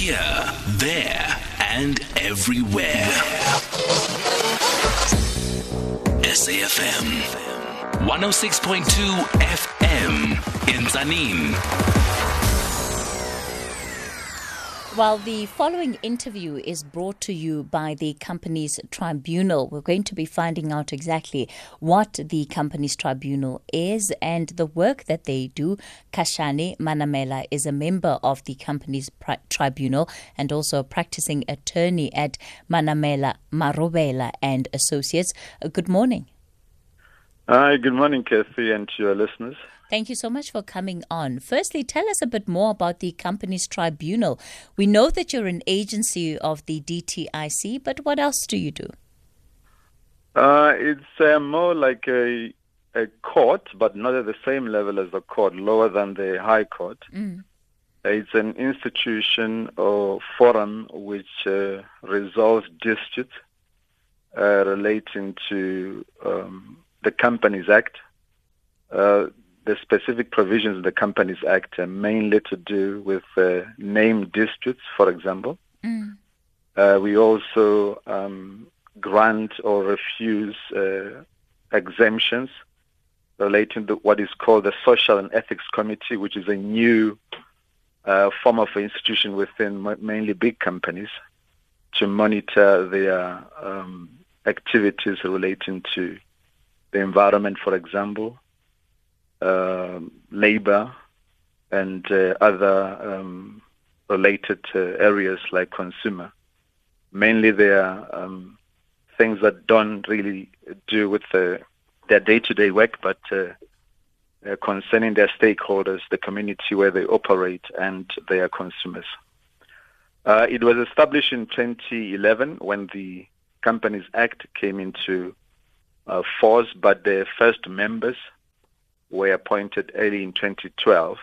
Here, 0.00 0.16
there, 0.78 1.36
and 1.58 2.00
everywhere. 2.16 3.06
SAFM 6.22 7.20
106.2 8.08 8.80
FM 9.58 10.74
in 10.74 10.84
Zanin. 10.86 12.29
While 14.96 15.18
the 15.18 15.46
following 15.46 15.98
interview 16.02 16.56
is 16.56 16.82
brought 16.82 17.20
to 17.20 17.32
you 17.32 17.62
by 17.62 17.94
the 17.94 18.14
company's 18.14 18.80
tribunal, 18.90 19.68
we're 19.68 19.82
going 19.82 20.02
to 20.02 20.16
be 20.16 20.24
finding 20.24 20.72
out 20.72 20.92
exactly 20.92 21.48
what 21.78 22.18
the 22.24 22.44
company's 22.46 22.96
tribunal 22.96 23.62
is 23.72 24.12
and 24.20 24.48
the 24.48 24.66
work 24.66 25.04
that 25.04 25.24
they 25.24 25.46
do. 25.54 25.76
Khashane 26.12 26.76
Manamela 26.78 27.44
is 27.52 27.66
a 27.66 27.72
member 27.72 28.18
of 28.24 28.42
the 28.44 28.56
company's 28.56 29.10
pri- 29.10 29.38
tribunal 29.48 30.08
and 30.36 30.50
also 30.50 30.80
a 30.80 30.84
practicing 30.84 31.44
attorney 31.46 32.12
at 32.12 32.36
Manamela 32.68 33.36
Marobela 33.52 34.32
and 34.42 34.66
Associates. 34.74 35.32
Uh, 35.64 35.68
good 35.68 35.88
morning. 35.88 36.26
Hi, 37.48 37.76
good 37.76 37.94
morning, 37.94 38.24
Kathy, 38.24 38.72
and 38.72 38.88
to 38.88 39.02
your 39.04 39.14
listeners. 39.14 39.56
Thank 39.90 40.08
you 40.08 40.14
so 40.14 40.30
much 40.30 40.52
for 40.52 40.62
coming 40.62 41.02
on. 41.10 41.40
Firstly, 41.40 41.82
tell 41.82 42.08
us 42.08 42.22
a 42.22 42.26
bit 42.26 42.46
more 42.46 42.70
about 42.70 43.00
the 43.00 43.10
company's 43.10 43.66
tribunal. 43.66 44.38
We 44.76 44.86
know 44.86 45.10
that 45.10 45.32
you're 45.32 45.48
an 45.48 45.62
agency 45.66 46.38
of 46.38 46.64
the 46.66 46.80
DTIC, 46.80 47.82
but 47.82 48.04
what 48.04 48.20
else 48.20 48.46
do 48.46 48.56
you 48.56 48.70
do? 48.70 48.86
Uh, 50.36 50.74
it's 50.76 51.20
uh, 51.20 51.40
more 51.40 51.74
like 51.74 52.04
a, 52.06 52.54
a 52.94 53.08
court, 53.22 53.68
but 53.74 53.96
not 53.96 54.14
at 54.14 54.26
the 54.26 54.36
same 54.44 54.68
level 54.68 55.00
as 55.00 55.10
the 55.10 55.22
court, 55.22 55.56
lower 55.56 55.88
than 55.88 56.14
the 56.14 56.40
High 56.40 56.64
Court. 56.64 56.98
Mm. 57.12 57.42
It's 58.04 58.32
an 58.32 58.52
institution 58.52 59.70
or 59.76 60.20
forum 60.38 60.86
which 60.92 61.46
uh, 61.46 61.82
resolves 62.02 62.68
disputes 62.80 63.32
uh, 64.38 64.64
relating 64.64 65.36
to 65.48 66.06
um, 66.24 66.78
the 67.02 67.10
Companies 67.10 67.68
Act. 67.68 67.96
Uh, 68.92 69.26
the 69.70 69.76
specific 69.80 70.32
provisions 70.32 70.78
in 70.78 70.82
the 70.82 70.90
Companies 70.90 71.42
Act 71.46 71.78
are 71.78 71.86
mainly 71.86 72.40
to 72.50 72.56
do 72.56 73.00
with 73.02 73.22
uh, 73.36 73.60
name 73.78 74.28
disputes, 74.40 74.80
for 74.96 75.08
example. 75.08 75.58
Mm. 75.84 76.16
Uh, 76.76 76.98
we 77.00 77.16
also 77.16 78.02
um, 78.08 78.66
grant 78.98 79.52
or 79.62 79.84
refuse 79.84 80.56
uh, 80.74 81.22
exemptions 81.70 82.50
relating 83.38 83.86
to 83.86 83.94
what 84.06 84.18
is 84.18 84.30
called 84.38 84.64
the 84.64 84.72
Social 84.84 85.18
and 85.18 85.32
Ethics 85.32 85.66
Committee, 85.72 86.16
which 86.16 86.36
is 86.36 86.48
a 86.48 86.56
new 86.56 87.16
uh, 88.04 88.30
form 88.42 88.58
of 88.58 88.70
institution 88.74 89.36
within 89.36 89.72
mainly 90.00 90.32
big 90.32 90.58
companies 90.58 91.12
to 91.92 92.08
monitor 92.08 92.88
their 92.88 93.44
um, 93.62 94.10
activities 94.46 95.18
relating 95.22 95.84
to 95.94 96.18
the 96.90 96.98
environment, 96.98 97.56
for 97.62 97.76
example, 97.76 98.36
labor, 99.40 100.94
and 101.70 102.10
uh, 102.10 102.34
other 102.40 102.98
um, 103.00 103.62
related 104.08 104.64
uh, 104.74 104.78
areas 104.78 105.38
like 105.52 105.70
consumer. 105.70 106.32
Mainly 107.12 107.50
they 107.50 107.70
are 107.70 108.08
um, 108.14 108.58
things 109.16 109.40
that 109.42 109.66
don't 109.66 110.06
really 110.08 110.50
do 110.86 111.08
with 111.08 111.22
the, 111.32 111.60
their 112.08 112.20
day-to-day 112.20 112.70
work, 112.70 112.98
but 113.02 113.20
uh, 113.32 113.48
concerning 114.62 115.14
their 115.14 115.30
stakeholders, 115.40 116.00
the 116.10 116.18
community 116.18 116.74
where 116.74 116.90
they 116.90 117.04
operate, 117.04 117.64
and 117.78 118.10
their 118.28 118.48
consumers. 118.48 119.04
Uh, 120.24 120.46
it 120.50 120.62
was 120.62 120.76
established 120.76 121.32
in 121.32 121.46
2011 121.46 122.56
when 122.60 122.88
the 122.92 123.26
Companies 123.62 124.04
Act 124.14 124.46
came 124.54 124.80
into 124.80 125.34
uh, 126.06 126.22
force, 126.40 126.68
but 126.74 127.04
the 127.04 127.26
first 127.38 127.68
members 127.68 128.16
were 129.10 129.32
appointed 129.32 129.92
early 129.94 130.22
in 130.22 130.32
2012, 130.32 131.18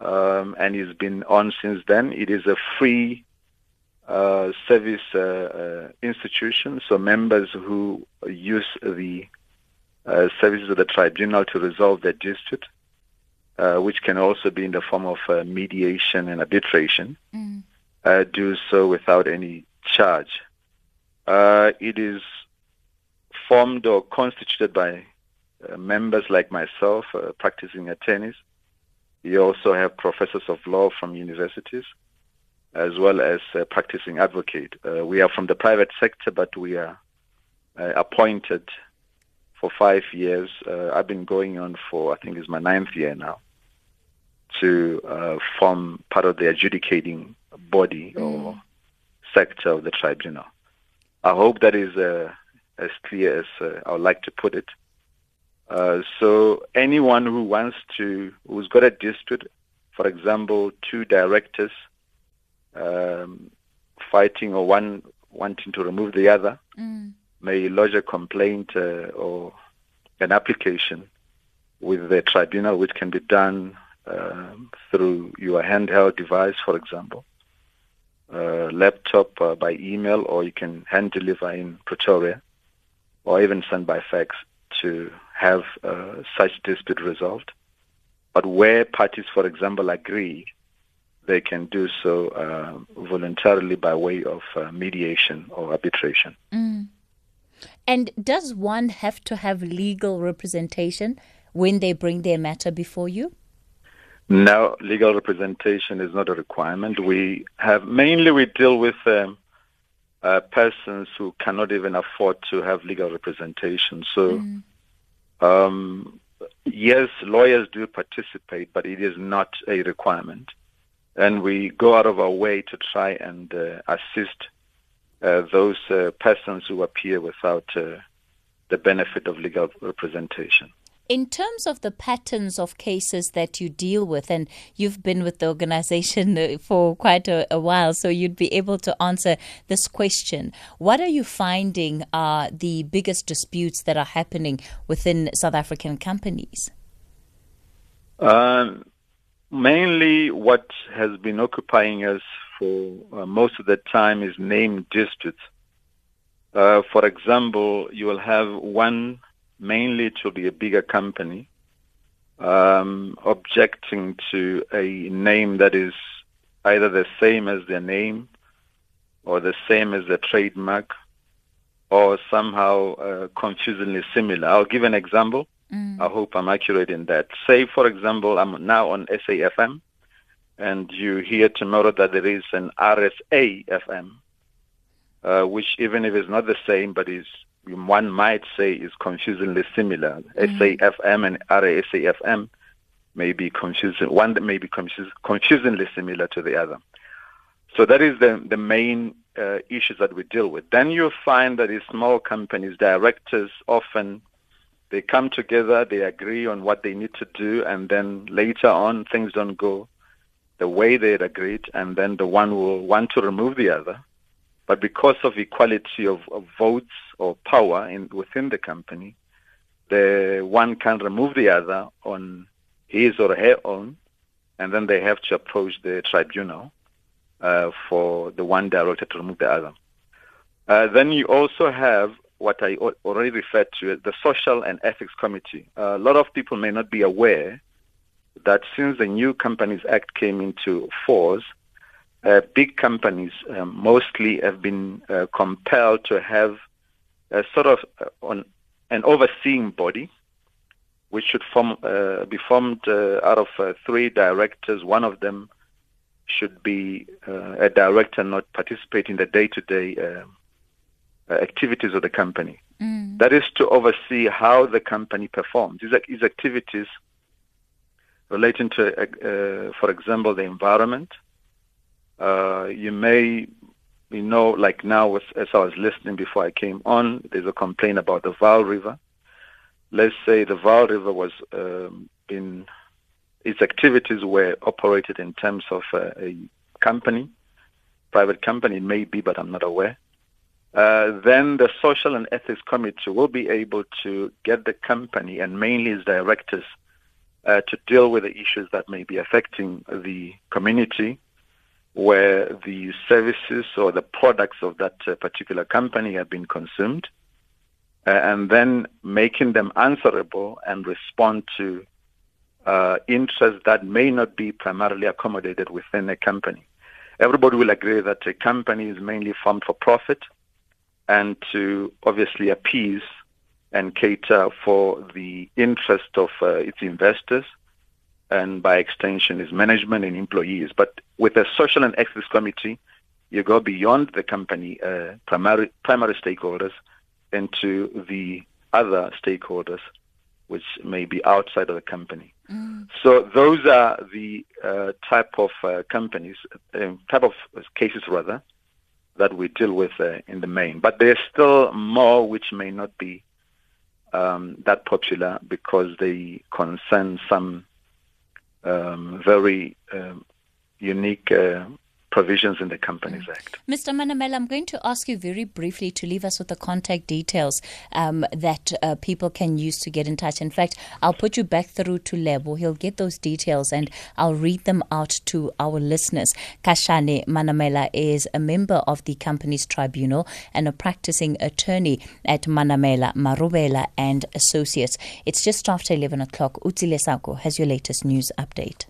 um, 0.00 0.56
and 0.58 0.74
he's 0.74 0.94
been 0.94 1.22
on 1.24 1.52
since 1.62 1.82
then. 1.86 2.12
It 2.12 2.30
is 2.30 2.46
a 2.46 2.56
free 2.78 3.24
uh, 4.08 4.52
service 4.66 5.00
uh, 5.14 5.18
uh, 5.18 5.88
institution, 6.02 6.80
so 6.88 6.98
members 6.98 7.50
who 7.52 8.06
use 8.26 8.66
the 8.82 9.26
uh, 10.04 10.28
services 10.40 10.68
of 10.70 10.76
the 10.76 10.84
tribunal 10.84 11.44
to 11.44 11.60
resolve 11.60 12.00
their 12.00 12.12
dispute, 12.12 12.64
uh, 13.58 13.76
which 13.76 14.02
can 14.02 14.18
also 14.18 14.50
be 14.50 14.64
in 14.64 14.72
the 14.72 14.80
form 14.80 15.06
of 15.06 15.18
uh, 15.28 15.44
mediation 15.44 16.28
and 16.28 16.40
arbitration, 16.40 17.16
mm. 17.34 17.62
do 18.32 18.56
so 18.70 18.88
without 18.88 19.28
any 19.28 19.64
charge. 19.84 20.40
it 21.28 21.98
is 21.98 22.20
formed 23.48 23.86
or 23.86 24.02
constituted 24.02 24.72
by 24.72 25.04
uh, 25.70 25.76
members 25.76 26.24
like 26.28 26.50
myself, 26.50 27.04
uh, 27.14 27.32
practicing 27.38 27.88
attorneys. 27.88 28.34
You 29.22 29.42
also 29.42 29.74
have 29.74 29.96
professors 29.96 30.42
of 30.48 30.58
law 30.66 30.90
from 30.98 31.14
universities, 31.14 31.84
as 32.74 32.98
well 32.98 33.20
as 33.20 33.40
uh, 33.54 33.64
practicing 33.64 34.18
advocate. 34.18 34.74
Uh, 34.84 35.06
we 35.06 35.20
are 35.20 35.28
from 35.28 35.46
the 35.46 35.54
private 35.54 35.90
sector, 36.00 36.30
but 36.30 36.56
we 36.56 36.76
are 36.76 36.98
uh, 37.78 37.92
appointed 37.94 38.68
for 39.60 39.70
five 39.78 40.02
years. 40.12 40.50
Uh, 40.66 40.90
I've 40.90 41.06
been 41.06 41.24
going 41.24 41.58
on 41.58 41.76
for, 41.90 42.12
I 42.12 42.16
think 42.16 42.36
it's 42.36 42.48
my 42.48 42.58
ninth 42.58 42.96
year 42.96 43.14
now, 43.14 43.38
to 44.60 45.38
form 45.58 46.02
part 46.10 46.24
of 46.24 46.36
the 46.36 46.48
adjudicating 46.48 47.34
body 47.70 48.14
mm. 48.16 48.22
or 48.22 48.60
sector 49.32 49.70
of 49.70 49.84
the 49.84 49.90
tribunal. 49.90 50.44
I 51.24 51.34
hope 51.34 51.60
that 51.60 51.74
is 51.74 51.96
as 52.78 52.90
clear 53.04 53.40
as 53.40 53.80
I 53.86 53.92
would 53.92 54.00
like 54.00 54.22
to 54.22 54.30
put 54.30 54.54
it. 54.54 54.66
Uh, 55.72 56.02
so 56.20 56.62
anyone 56.74 57.24
who 57.24 57.42
wants 57.42 57.76
to, 57.96 58.32
who's 58.46 58.68
got 58.68 58.84
a 58.84 58.90
dispute, 58.90 59.50
for 59.92 60.06
example, 60.06 60.70
two 60.82 61.06
directors 61.06 61.70
um, 62.74 63.50
fighting 64.10 64.52
or 64.52 64.66
one 64.66 65.02
wanting 65.30 65.72
to 65.72 65.82
remove 65.82 66.12
the 66.12 66.28
other, 66.28 66.58
mm. 66.78 67.10
may 67.40 67.70
lodge 67.70 67.94
a 67.94 68.02
complaint 68.02 68.70
uh, 68.76 69.08
or 69.16 69.54
an 70.20 70.30
application 70.30 71.08
with 71.80 72.10
the 72.10 72.20
tribunal, 72.20 72.76
which 72.76 72.92
can 72.94 73.08
be 73.08 73.20
done 73.20 73.74
uh, 74.06 74.50
through 74.90 75.32
your 75.38 75.62
handheld 75.62 76.16
device, 76.16 76.56
for 76.62 76.76
example, 76.76 77.24
uh, 78.30 78.68
laptop 78.72 79.40
uh, 79.40 79.54
by 79.54 79.72
email, 79.72 80.22
or 80.28 80.44
you 80.44 80.52
can 80.52 80.84
hand 80.86 81.12
deliver 81.12 81.50
in 81.50 81.78
Pretoria, 81.86 82.42
or 83.24 83.40
even 83.40 83.64
send 83.70 83.86
by 83.86 84.02
fax 84.10 84.36
to 84.82 85.10
have 85.42 85.64
uh, 85.82 86.22
such 86.38 86.52
dispute 86.62 87.00
resolved. 87.00 87.50
But 88.32 88.46
where 88.46 88.84
parties, 88.84 89.26
for 89.34 89.44
example, 89.44 89.90
agree, 89.90 90.46
they 91.26 91.40
can 91.40 91.66
do 91.66 91.88
so 92.02 92.28
uh, 92.28 92.78
voluntarily 93.00 93.76
by 93.76 93.94
way 93.94 94.24
of 94.24 94.42
uh, 94.56 94.70
mediation 94.72 95.38
or 95.50 95.72
arbitration. 95.72 96.36
Mm. 96.52 96.88
And 97.86 98.10
does 98.32 98.54
one 98.54 98.88
have 98.88 99.18
to 99.24 99.36
have 99.36 99.62
legal 99.62 100.20
representation 100.20 101.18
when 101.52 101.80
they 101.80 101.92
bring 101.92 102.22
their 102.22 102.38
matter 102.38 102.70
before 102.70 103.08
you? 103.08 103.34
No, 104.28 104.76
legal 104.80 105.12
representation 105.12 106.00
is 106.00 106.14
not 106.14 106.28
a 106.28 106.34
requirement. 106.34 107.00
We 107.00 107.44
have 107.56 107.84
mainly 107.84 108.30
we 108.30 108.46
deal 108.46 108.78
with 108.78 109.00
um, 109.06 109.36
uh, 110.22 110.40
persons 110.40 111.08
who 111.18 111.34
cannot 111.44 111.70
even 111.72 111.94
afford 111.94 112.36
to 112.50 112.62
have 112.62 112.84
legal 112.84 113.10
representation. 113.10 114.04
So. 114.14 114.22
Mm 114.38 114.62
um, 115.42 116.20
yes, 116.64 117.08
lawyers 117.22 117.68
do 117.72 117.86
participate, 117.86 118.72
but 118.72 118.86
it 118.86 119.00
is 119.02 119.16
not 119.16 119.54
a 119.68 119.82
requirement. 119.82 120.50
And 121.16 121.42
we 121.42 121.70
go 121.70 121.94
out 121.94 122.06
of 122.06 122.18
our 122.18 122.30
way 122.30 122.62
to 122.62 122.76
try 122.76 123.10
and 123.10 123.52
uh, 123.54 123.82
assist 123.86 124.48
uh, 125.20 125.42
those 125.52 125.76
uh, 125.90 126.10
persons 126.18 126.64
who 126.66 126.82
appear 126.82 127.20
without 127.20 127.68
uh, 127.76 127.96
the 128.68 128.78
benefit 128.78 129.26
of 129.26 129.38
legal 129.38 129.68
representation. 129.80 130.70
In 131.12 131.26
terms 131.26 131.66
of 131.66 131.82
the 131.82 131.90
patterns 131.90 132.58
of 132.58 132.78
cases 132.78 133.32
that 133.34 133.60
you 133.60 133.68
deal 133.68 134.06
with, 134.06 134.30
and 134.30 134.48
you've 134.76 135.02
been 135.02 135.22
with 135.22 135.40
the 135.40 135.48
organization 135.48 136.56
for 136.58 136.96
quite 136.96 137.28
a, 137.28 137.46
a, 137.50 137.60
while, 137.60 137.92
so 137.92 138.08
you'd 138.08 138.34
be 138.34 138.50
able 138.54 138.78
to 138.78 138.96
answer 138.98 139.36
this 139.68 139.86
question. 139.88 140.54
What 140.78 141.02
are 141.02 141.12
you 141.18 141.22
finding 141.22 142.04
are 142.14 142.48
the 142.50 142.84
biggest 142.84 143.26
disputes 143.26 143.82
that 143.82 143.98
are 143.98 144.06
happening 144.06 144.60
within 144.88 145.28
South 145.34 145.52
African 145.52 145.98
companies? 145.98 146.70
Um, 148.18 148.86
mainly, 149.50 150.30
what 150.30 150.70
has 150.94 151.18
been 151.18 151.40
occupying 151.40 152.06
us 152.06 152.22
for 152.58 152.96
uh, 153.12 153.26
most 153.26 153.60
of 153.60 153.66
the 153.66 153.76
time 153.76 154.22
is 154.22 154.38
name 154.38 154.86
disputes. 154.90 155.40
Uh, 156.54 156.80
for 156.90 157.04
example, 157.04 157.90
you 157.92 158.06
will 158.06 158.18
have 158.18 158.50
one 158.62 159.20
mainly 159.62 160.10
to 160.22 160.30
be 160.30 160.46
a 160.46 160.52
bigger 160.52 160.82
company, 160.82 161.48
um, 162.38 163.16
objecting 163.24 164.16
to 164.30 164.64
a 164.72 165.08
name 165.08 165.58
that 165.58 165.74
is 165.74 165.94
either 166.64 166.88
the 166.88 167.06
same 167.20 167.48
as 167.48 167.66
their 167.68 167.80
name 167.80 168.28
or 169.24 169.40
the 169.40 169.54
same 169.68 169.94
as 169.94 170.06
their 170.08 170.18
trademark 170.18 170.92
or 171.90 172.18
somehow 172.30 172.94
uh, 172.94 173.28
confusingly 173.36 174.02
similar. 174.12 174.48
I'll 174.48 174.64
give 174.64 174.82
an 174.82 174.94
example. 174.94 175.46
Mm. 175.72 176.00
I 176.00 176.08
hope 176.08 176.34
I'm 176.34 176.48
accurate 176.48 176.90
in 176.90 177.06
that. 177.06 177.28
Say, 177.46 177.66
for 177.66 177.86
example, 177.86 178.38
I'm 178.38 178.66
now 178.66 178.90
on 178.90 179.06
SAFM, 179.06 179.80
and 180.58 180.90
you 180.90 181.18
hear 181.18 181.48
tomorrow 181.48 181.92
that 181.92 182.12
there 182.12 182.26
is 182.26 182.42
an 182.52 182.70
RSA 182.78 183.66
FM, 183.66 184.10
uh, 185.22 185.44
which 185.46 185.76
even 185.78 186.04
if 186.04 186.14
it's 186.14 186.28
not 186.28 186.46
the 186.46 186.56
same, 186.66 186.92
but 186.92 187.08
is 187.08 187.26
one 187.66 188.10
might 188.10 188.42
say 188.56 188.72
is 188.72 188.92
confusingly 189.00 189.64
similar. 189.74 190.22
Mm. 190.36 190.78
SAFM 190.78 191.26
and 191.26 191.38
RSAFM 191.48 192.48
may 193.14 193.32
be 193.32 193.50
confusing. 193.50 194.10
One 194.10 194.34
that 194.34 194.42
may 194.42 194.58
be 194.58 194.68
confus- 194.68 195.10
confusingly 195.22 195.88
similar 195.94 196.26
to 196.28 196.42
the 196.42 196.56
other. 196.56 196.78
So 197.76 197.86
that 197.86 198.02
is 198.02 198.18
the 198.18 198.42
the 198.44 198.56
main 198.56 199.14
uh, 199.38 199.58
issues 199.70 199.98
that 199.98 200.14
we 200.14 200.24
deal 200.24 200.48
with. 200.48 200.68
Then 200.70 200.90
you 200.90 201.10
find 201.24 201.58
that 201.58 201.70
in 201.70 201.80
small 201.90 202.18
companies, 202.18 202.76
directors 202.78 203.50
often 203.66 204.22
they 204.90 205.00
come 205.00 205.30
together, 205.30 205.86
they 205.86 206.02
agree 206.02 206.46
on 206.46 206.64
what 206.64 206.82
they 206.82 206.92
need 206.92 207.14
to 207.14 207.26
do, 207.32 207.64
and 207.64 207.88
then 207.88 208.26
later 208.26 208.68
on 208.68 209.06
things 209.06 209.32
don't 209.32 209.56
go 209.56 209.88
the 210.58 210.68
way 210.68 210.98
they 210.98 211.12
had 211.12 211.22
agreed, 211.22 211.64
and 211.72 211.96
then 211.96 212.16
the 212.18 212.26
one 212.26 212.54
will 212.54 212.86
want 212.86 213.10
to 213.12 213.22
remove 213.22 213.56
the 213.56 213.70
other. 213.70 214.04
But 214.66 214.80
because 214.80 215.16
of 215.24 215.36
equality 215.36 216.06
of, 216.06 216.20
of 216.30 216.46
votes 216.58 216.94
or 217.18 217.36
power 217.44 217.88
in, 217.88 218.08
within 218.12 218.48
the 218.48 218.58
company, 218.58 219.16
the 219.88 220.40
one 220.42 220.76
can 220.76 220.98
remove 220.98 221.34
the 221.34 221.48
other 221.48 221.88
on 222.04 222.46
his 222.86 223.18
or 223.18 223.34
her 223.34 223.56
own, 223.64 223.96
and 224.58 224.72
then 224.72 224.86
they 224.86 225.00
have 225.00 225.20
to 225.22 225.34
approach 225.34 225.80
the 225.82 226.02
tribunal 226.02 226.72
uh, 227.40 227.70
for 227.88 228.30
the 228.30 228.44
one 228.44 228.68
director 228.68 229.04
to 229.04 229.18
remove 229.18 229.38
the 229.38 229.50
other. 229.50 229.72
Uh, 230.68 230.86
then 230.86 231.10
you 231.12 231.26
also 231.26 231.70
have 231.70 232.14
what 232.38 232.62
I 232.62 232.76
already 233.04 233.30
referred 233.30 233.68
to 233.80 233.92
as 233.92 233.98
the 234.02 234.12
Social 234.22 234.62
and 234.62 234.80
Ethics 234.82 235.14
Committee. 235.18 235.68
Uh, 235.76 235.96
a 235.96 235.98
lot 235.98 236.16
of 236.16 236.32
people 236.32 236.56
may 236.56 236.70
not 236.70 236.90
be 236.90 237.02
aware 237.02 237.60
that 238.44 238.62
since 238.74 238.98
the 238.98 239.06
New 239.06 239.34
Companies 239.34 239.80
Act 239.88 240.14
came 240.14 240.40
into 240.40 240.88
force, 241.06 241.44
uh, 242.24 242.40
big 242.54 242.76
companies 242.76 243.32
um, 243.50 243.74
mostly 243.76 244.40
have 244.40 244.62
been 244.62 245.02
uh, 245.08 245.26
compelled 245.34 246.04
to 246.04 246.20
have 246.20 246.56
a 247.30 247.44
sort 247.54 247.66
of 247.66 247.78
uh, 248.00 248.06
on 248.22 248.44
an 248.90 249.02
overseeing 249.04 249.70
body, 249.70 250.10
which 251.10 251.24
should 251.24 251.42
form, 251.52 251.76
uh, 251.82 252.24
be 252.26 252.38
formed 252.48 252.80
uh, 252.86 253.20
out 253.24 253.38
of 253.38 253.48
uh, 253.58 253.72
three 253.84 254.08
directors. 254.10 254.84
One 254.84 255.04
of 255.04 255.20
them 255.20 255.48
should 256.26 256.62
be 256.62 257.06
a 257.26 257.68
director 257.68 258.22
not 258.22 258.50
participating 258.52 259.14
in 259.14 259.16
the 259.18 259.26
day-to-day 259.26 260.22
activities 261.28 261.92
of 261.92 262.02
the 262.02 262.08
company. 262.08 262.60
Mm. 262.80 263.18
That 263.18 263.32
is 263.32 263.42
to 263.56 263.68
oversee 263.68 264.28
how 264.28 264.66
the 264.66 264.80
company 264.80 265.28
performs. 265.28 265.80
These, 265.82 265.92
these 266.08 266.22
activities 266.22 266.86
relating 268.30 268.70
to, 268.70 268.82
uh, 268.98 269.72
for 269.78 269.90
example, 269.90 270.34
the 270.34 270.42
environment. 270.42 271.12
Uh, 272.22 272.66
you 272.66 272.92
may, 272.92 273.48
you 274.10 274.22
know, 274.22 274.50
like 274.50 274.84
now, 274.84 275.16
as, 275.16 275.48
I 275.52 275.58
was 275.58 275.72
listening 275.76 276.14
before 276.14 276.44
I 276.44 276.52
came 276.52 276.80
on, 276.86 277.28
there's 277.32 277.46
a 277.46 277.52
complaint 277.52 277.98
about 277.98 278.22
the 278.22 278.32
Vaal 278.32 278.64
River. 278.64 278.96
Let's 279.90 280.14
say 280.24 280.44
the 280.44 280.56
Vaal 280.56 280.88
River 280.88 281.12
was 281.12 281.32
um, 281.52 282.08
in 282.28 282.66
its 283.44 283.60
activities 283.60 284.24
were 284.24 284.56
operated 284.62 285.18
in 285.18 285.32
terms 285.32 285.64
of 285.72 285.82
uh, 285.92 286.10
a 286.16 286.36
company, 286.78 287.28
private 288.12 288.40
company, 288.40 288.78
maybe, 288.78 289.20
but 289.20 289.36
I'm 289.36 289.50
not 289.50 289.64
aware. 289.64 289.98
Uh, 290.74 291.18
then 291.24 291.56
the 291.56 291.70
Social 291.82 292.14
and 292.14 292.28
Ethics 292.30 292.62
Committee 292.68 293.10
will 293.10 293.26
be 293.26 293.48
able 293.48 293.82
to 294.04 294.30
get 294.44 294.64
the 294.64 294.74
company 294.74 295.40
and 295.40 295.58
mainly 295.58 295.90
its 295.90 296.04
directors 296.04 296.64
uh, 297.44 297.62
to 297.66 297.76
deal 297.88 298.12
with 298.12 298.22
the 298.22 298.30
issues 298.30 298.68
that 298.70 298.88
may 298.88 299.02
be 299.02 299.16
affecting 299.16 299.84
the 299.90 300.32
community 300.50 301.18
where 301.94 302.46
the 302.64 302.92
services 303.08 303.66
or 303.76 303.92
the 303.92 304.02
products 304.02 304.58
of 304.62 304.78
that 304.78 304.96
uh, 305.06 305.14
particular 305.16 305.64
company 305.64 306.14
have 306.14 306.30
been 306.30 306.46
consumed, 306.46 307.06
uh, 308.06 308.10
and 308.10 308.50
then 308.50 308.86
making 309.02 309.52
them 309.52 309.72
answerable 309.76 310.58
and 310.66 310.86
respond 310.86 311.44
to 311.56 311.84
uh, 312.64 312.96
interests 313.08 313.60
that 313.66 313.84
may 313.84 314.10
not 314.10 314.36
be 314.36 314.52
primarily 314.52 315.06
accommodated 315.06 315.68
within 315.68 316.08
a 316.08 316.16
company. 316.16 316.66
Everybody 317.20 317.56
will 317.56 317.70
agree 317.70 318.00
that 318.00 318.26
a 318.26 318.32
company 318.32 318.88
is 318.88 319.00
mainly 319.00 319.34
formed 319.44 319.64
for 319.64 319.74
profit 319.74 320.22
and 321.08 321.36
to 321.52 321.92
obviously 322.04 322.48
appease 322.48 323.02
and 323.72 323.94
cater 323.94 324.48
for 324.64 325.06
the 325.14 325.48
interest 325.56 326.16
of 326.16 326.30
uh, 326.40 326.54
its 326.54 326.78
investors 326.80 327.44
and 328.32 328.62
by 328.62 328.78
extension 328.78 329.40
its 329.40 329.52
management 329.52 330.04
and 330.04 330.16
employees. 330.16 330.70
But 330.74 331.00
with 331.18 331.36
a 331.36 331.44
social 331.56 331.84
and 331.84 331.94
ethics 331.98 332.26
committee, 332.30 332.78
you 333.30 333.42
go 333.42 333.60
beyond 333.60 334.10
the 334.14 334.22
company 334.22 334.80
uh, 334.80 335.14
primary 335.26 335.70
primary 335.84 336.14
stakeholders 336.14 336.72
into 337.32 338.04
the 338.08 338.42
other 338.72 339.10
stakeholders, 339.22 339.80
which 340.48 340.64
may 340.82 341.04
be 341.04 341.24
outside 341.24 341.68
of 341.70 341.76
the 341.76 341.82
company. 341.82 342.32
Mm. 342.50 342.88
So 343.02 343.28
those 343.34 343.64
are 343.66 343.98
the 344.12 344.44
uh, 344.62 344.92
type 345.08 345.34
of 345.38 345.50
uh, 345.62 345.82
companies, 345.88 346.36
uh, 346.74 346.92
type 347.10 347.22
of 347.22 347.32
cases 347.74 348.02
rather, 348.08 348.42
that 349.16 349.34
we 349.34 349.48
deal 349.48 349.72
with 349.72 349.92
uh, 350.00 350.18
in 350.26 350.40
the 350.40 350.46
main. 350.46 350.80
But 350.80 350.98
there's 350.98 351.18
still 351.32 351.72
more 351.72 352.28
which 352.28 352.52
may 352.52 352.70
not 352.70 352.96
be 352.98 353.22
um, 354.12 354.56
that 354.66 354.84
popular 354.84 355.38
because 355.46 355.96
they 355.98 356.42
concern 356.50 357.18
some 357.28 357.64
um, 358.64 359.22
very 359.24 359.76
um, 359.92 360.24
unique 360.78 361.30
uh, 361.32 361.64
provisions 362.12 362.58
in 362.60 362.68
the 362.68 362.78
Companies 362.78 363.24
mm. 363.24 363.30
Act. 363.30 363.56
Mr. 363.68 363.88
Manamela, 363.92 364.34
I'm 364.34 364.46
going 364.46 364.66
to 364.66 364.80
ask 364.86 365.08
you 365.08 365.18
very 365.18 365.44
briefly 365.44 365.90
to 365.90 366.06
leave 366.06 366.24
us 366.24 366.38
with 366.38 366.48
the 366.48 366.54
contact 366.54 367.08
details 367.08 367.60
um, 367.92 368.24
that 368.36 368.72
uh, 368.82 368.94
people 368.96 369.30
can 369.30 369.58
use 369.58 369.78
to 369.80 369.90
get 369.90 370.06
in 370.06 370.16
touch. 370.16 370.40
In 370.40 370.50
fact, 370.50 370.76
I'll 371.02 371.14
put 371.14 371.36
you 371.36 371.42
back 371.42 371.66
through 371.66 372.00
to 372.00 372.16
Lebo. 372.16 372.54
He'll 372.54 372.74
get 372.74 372.98
those 372.98 373.18
details 373.18 373.72
and 373.72 373.90
I'll 374.16 374.34
read 374.34 374.64
them 374.64 374.84
out 374.92 375.20
to 375.26 375.50
our 375.58 375.80
listeners. 375.80 376.32
Khashane 376.62 377.24
Manamela 377.24 377.88
is 377.92 378.28
a 378.32 378.38
member 378.38 378.82
of 378.86 379.02
the 379.04 379.14
Companies 379.16 379.66
Tribunal 379.66 380.28
and 380.52 380.68
a 380.68 380.72
practicing 380.72 381.36
attorney 381.40 381.98
at 382.24 382.42
Manamela, 382.42 383.14
Marobela 383.14 383.86
and 383.96 384.26
Associates. 384.34 384.98
It's 385.24 385.42
just 385.42 385.68
after 385.68 385.94
11 385.94 386.20
o'clock. 386.20 386.60
Utsile 386.64 387.00
Sako 387.00 387.34
has 387.34 387.58
your 387.58 387.66
latest 387.66 388.04
news 388.04 388.30
update. 388.38 388.84